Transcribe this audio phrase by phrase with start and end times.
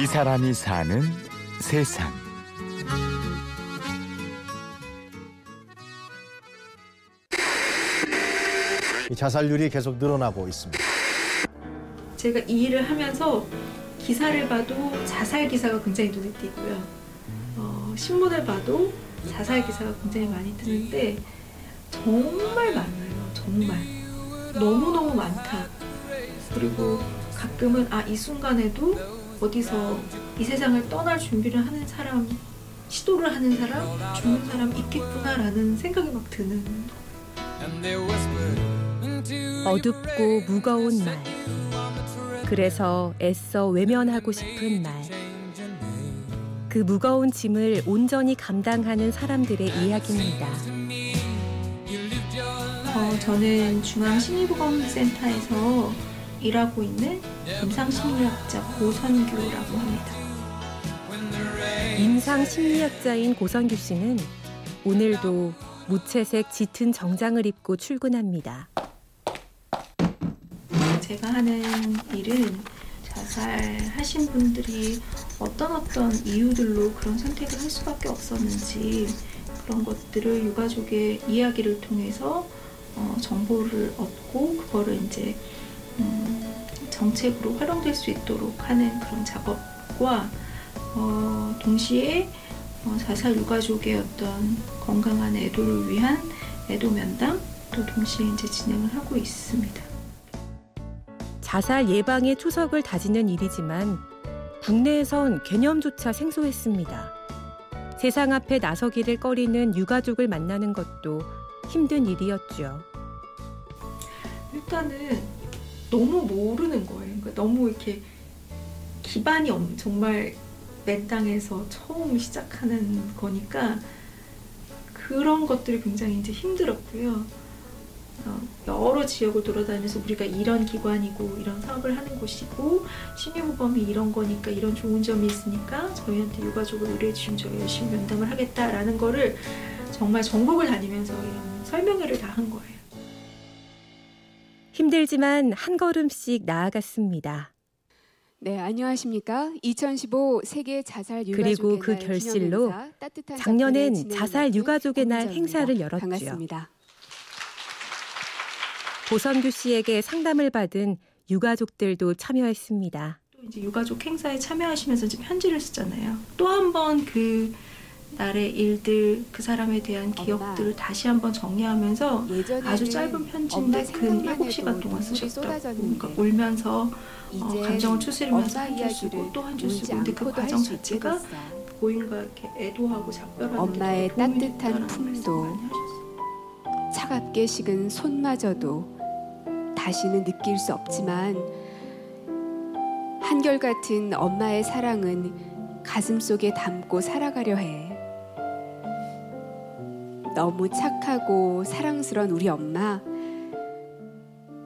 [0.00, 1.02] 이 사람이 사는
[1.60, 2.10] 세상.
[9.10, 10.82] 이 자살률이 계속 늘어나고 있습니다.
[12.16, 13.44] 제가 이 일을 하면서
[13.98, 16.82] 기사를 봐도 자살 기사가 굉장히 눈에 띄고요.
[17.56, 18.92] 어, 신문을 봐도
[19.28, 21.18] 자살 기사가 굉장히 많이 뜨는데
[21.90, 23.30] 정말 많아요.
[23.34, 23.78] 정말
[24.54, 25.66] 너무 너무 많다.
[26.54, 27.00] 그리고
[27.34, 29.98] 가끔은 아 이 순간에도 어디서
[30.38, 32.28] 이 세상을 떠날 준비를 하는 사람,
[32.88, 36.62] 시도를 하는 사람, 죽는 사람 있겠구나라는 생각이 막 드는
[39.64, 41.22] 어둡고 무거운 날.
[42.46, 44.92] 그래서 애써 외면하고 싶은 날.
[46.68, 50.48] 그 무거운 짐을 온전히 감당하는 사람들의 이야기입니다.
[52.94, 56.09] 어, 저는 중앙 심리보건센터에서
[56.40, 57.20] 일하고 있는
[57.62, 60.20] 임상심리학자 고선규라고 합니다.
[61.98, 64.18] 임상 심리학자인 고선규 씨는
[64.84, 65.52] 오늘도
[65.88, 68.68] 무채색 짙은 정장을 입고 출근합니다.
[71.00, 71.62] 제가 하는
[72.14, 72.58] 일은
[73.02, 75.00] 자살하신 분들이
[75.38, 79.08] 어떤 어떤 이유들로 그런 선택을 할 수밖에 없었는지
[79.64, 82.46] 그런 것들을 유가족의 이야기를 통해서
[82.96, 85.36] 어, 정보를 얻고 그거를 이제
[85.98, 86.54] 음,
[86.90, 90.28] 정책으로 활용될 수 있도록 하는 그런 작업과
[90.94, 92.28] 어, 동시에
[92.84, 96.18] 어, 자살 유가족의 어떤 건강한 애도를 위한
[96.68, 97.40] 애도 면담
[97.74, 99.82] 또 동시에 이제 진행을 하고 있습니다.
[101.40, 103.98] 자살 예방의 초석을 다지는 일이지만
[104.62, 107.12] 국내에선 개념조차 생소했습니다.
[107.98, 111.20] 세상 앞에 나서기를 꺼리는 유가족을 만나는 것도
[111.68, 112.80] 힘든 일이었죠.
[114.54, 115.20] 일단은
[115.90, 117.00] 너무 모르는 거예요.
[117.20, 118.00] 그러니까 너무 이렇게
[119.02, 120.34] 기반이 없, 정말
[120.84, 123.78] 맨 땅에서 처음 시작하는 거니까
[124.92, 127.24] 그런 것들이 굉장히 이제 힘들었고요.
[128.26, 132.84] 어, 여러 지역을 돌아다니면서 우리가 이런 기관이고 이런 사업을 하는 곳이고
[133.16, 138.98] 심리보험이 이런 거니까 이런 좋은 점이 있으니까 저희한테 유가족을 의뢰해 주시면 저희 열심히 면담을 하겠다라는
[138.98, 139.36] 거를
[139.90, 142.79] 정말 전국을 다니면서 이런 설명회를 다 한 거예요.
[144.80, 147.52] 힘들지만 한 걸음씩 나아갔습니다.
[148.38, 149.52] 네, 안녕하십니까?
[149.60, 152.72] 2015 세계 자살 유가족의 그리고 그날 결실로
[153.38, 155.28] 작년엔 자살 유가족의 날.
[155.28, 156.00] 행사를 열었죠.
[156.00, 156.70] 반갑습니다.
[159.10, 160.96] 고선규 씨에게 상담을 받은
[161.28, 163.20] 유가족들도 참여했습니다.
[163.36, 166.16] 또 이제 유가족 행사에 참여하시면서 이제 편지를 쓰잖아요.
[166.38, 167.52] 또 한 번 그
[168.16, 172.26] 날의 일들, 그 사람에 대한 기억들을 다시 한번 정리하면서
[172.64, 175.58] 아주 짧은 편지인데 근 생각만 7시간 해도 동안 쓰셨다고.
[175.74, 176.90] 그러니까 울면서
[177.40, 181.18] 어, 감정을 추스리면서 한 줄 쓰고 또 한 줄 쓰고 근데 그 과정 자체가.
[181.80, 185.56] 고인과 이렇게 애도하고 작별하는 데 엄마의 따뜻한 품도.
[186.94, 188.98] 차갑게 식은 손마저도
[189.74, 191.36] 다시는 느낄 수 없지만
[193.22, 195.32] 한결같은 엄마의 사랑은
[195.82, 197.89] 가슴 속에 담고 살아가려 해.
[200.34, 203.00] 너무 착하고 사랑스런 우리 엄마.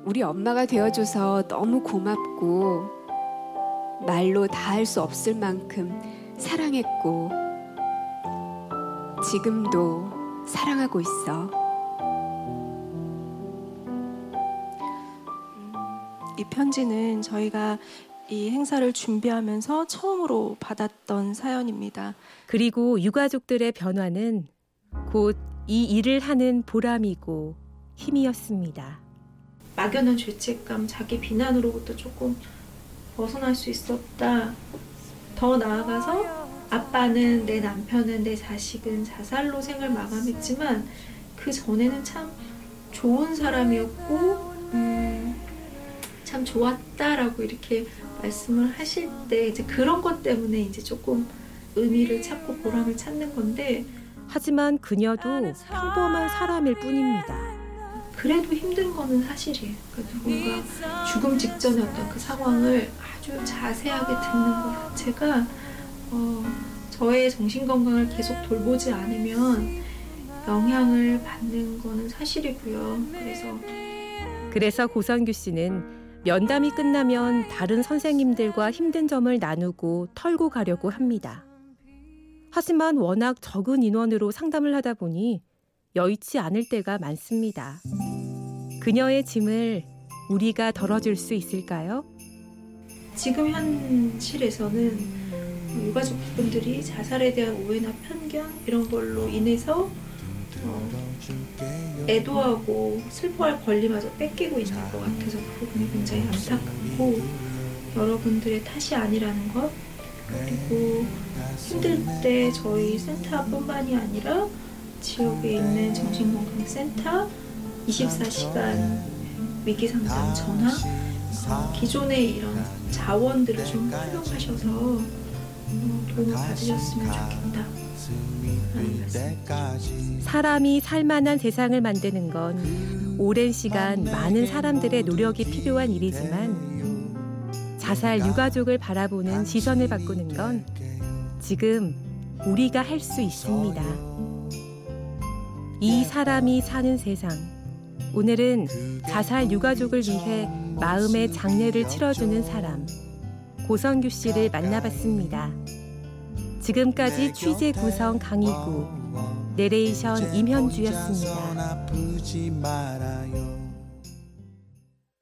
[0.04, 2.84] 우리 엄마가 되어줘서 너무 고맙고
[4.06, 5.98] 말로 다 할 수 없을 만큼
[6.36, 7.30] 사랑했고
[9.30, 10.10] 지금도
[10.47, 11.50] 사랑하고 있어.
[16.36, 17.78] 이 편지는 저희가
[18.28, 22.14] 이 행사를 준비하면서 처음으로 받았던 사연입니다.
[22.46, 24.46] 그리고 유가족들의 변화는
[25.12, 25.36] 곧
[25.66, 27.54] 이 일을 하는 보람이고
[27.94, 28.98] 힘이었습니다.
[29.76, 32.36] 막연한 죄책감, 자기 비난으로부터 조금
[33.16, 34.52] 벗어날 수 있었다.
[35.34, 40.86] 더 나아가서 아빠는 내 남편은 내 자식은 자살로 생을 마감했지만
[41.36, 42.31] 그 전에는 참
[42.92, 44.19] 좋은 사람이었고
[44.75, 45.34] 음,
[46.25, 47.87] 참 좋았다라고 이렇게
[48.20, 51.26] 말씀을 하실 때 이제 그런 것 때문에 이제 조금
[51.75, 53.84] 의미를 찾고 보람을 찾는 건데
[54.29, 55.23] 하지만 그녀도
[55.69, 57.55] 평범한 사람일 뿐입니다.
[58.17, 59.75] 그래도 힘든 거는 사실이에요.
[59.93, 65.47] 그러니까 누군가 죽음 직전의 어떤 그 상황을 아주 자세하게 듣는 것 자체가
[66.11, 66.44] 어,
[66.91, 69.82] 저의 정신 건강을 계속 돌보지 않으면
[70.47, 72.99] 영향을 받는 거는 사실이고요.
[73.12, 73.59] 그래서
[74.53, 81.44] 그래서 고선규 씨는 면담이 끝나면 다른 선생님들과 힘든 점을 나누고 털고 가려고 합니다.
[82.55, 85.43] 하지만 워낙 적은 인원으로 상담을 하다 보니
[85.97, 87.81] 여의치 않을 때가 많습니다.
[88.81, 89.83] 그녀의 짐을
[90.31, 92.05] 우리가 덜어줄 수 있을까요?
[93.17, 94.99] 지금 현실에서는
[95.87, 99.91] 유가족분들이 자살에 대한 오해나 편견 이런 걸로 인해서
[100.62, 100.91] 어,
[102.09, 107.21] 애도하고 슬퍼할 권리마저 뺏기고 있는 것 같아서 그 부분이 굉장히 안타깝고
[107.97, 109.73] 여러분들의 탓이 아니라는 것
[110.29, 111.06] 그리고
[111.59, 114.47] 힘들 때 저희 센터뿐만이 아니라
[115.00, 117.29] 지역에 있는 정신건강센터
[117.88, 119.03] 24시간
[119.65, 120.71] 위기상담 전화
[121.49, 125.05] 어, 기존의 이런 자원들을 좀 활용하셔서 어,
[126.15, 127.67] 도움을 받으셨으면 좋겠다.
[130.20, 136.74] 사람이 살만한 세상을 만드는 건 오랜 시간 많은 사람들의 노력이 필요한 일이지만
[137.84, 140.64] 자살 유가족을 바라보는 시선을 바꾸는 건
[141.38, 141.94] 지금
[142.46, 143.82] 우리가 할 수 있습니다.
[145.82, 147.28] 이 사람이 사는 세상.
[148.14, 148.69] 오늘은
[149.06, 150.48] 자살 유가족을 위해
[150.81, 152.86] 마음의 장례를 치러주는 사람
[153.69, 155.50] 고성규 씨를 만나봤습니다.
[156.62, 158.86] 지금까지 취재 구성 강희구,
[159.56, 161.84] 내레이션 임현주였습니다.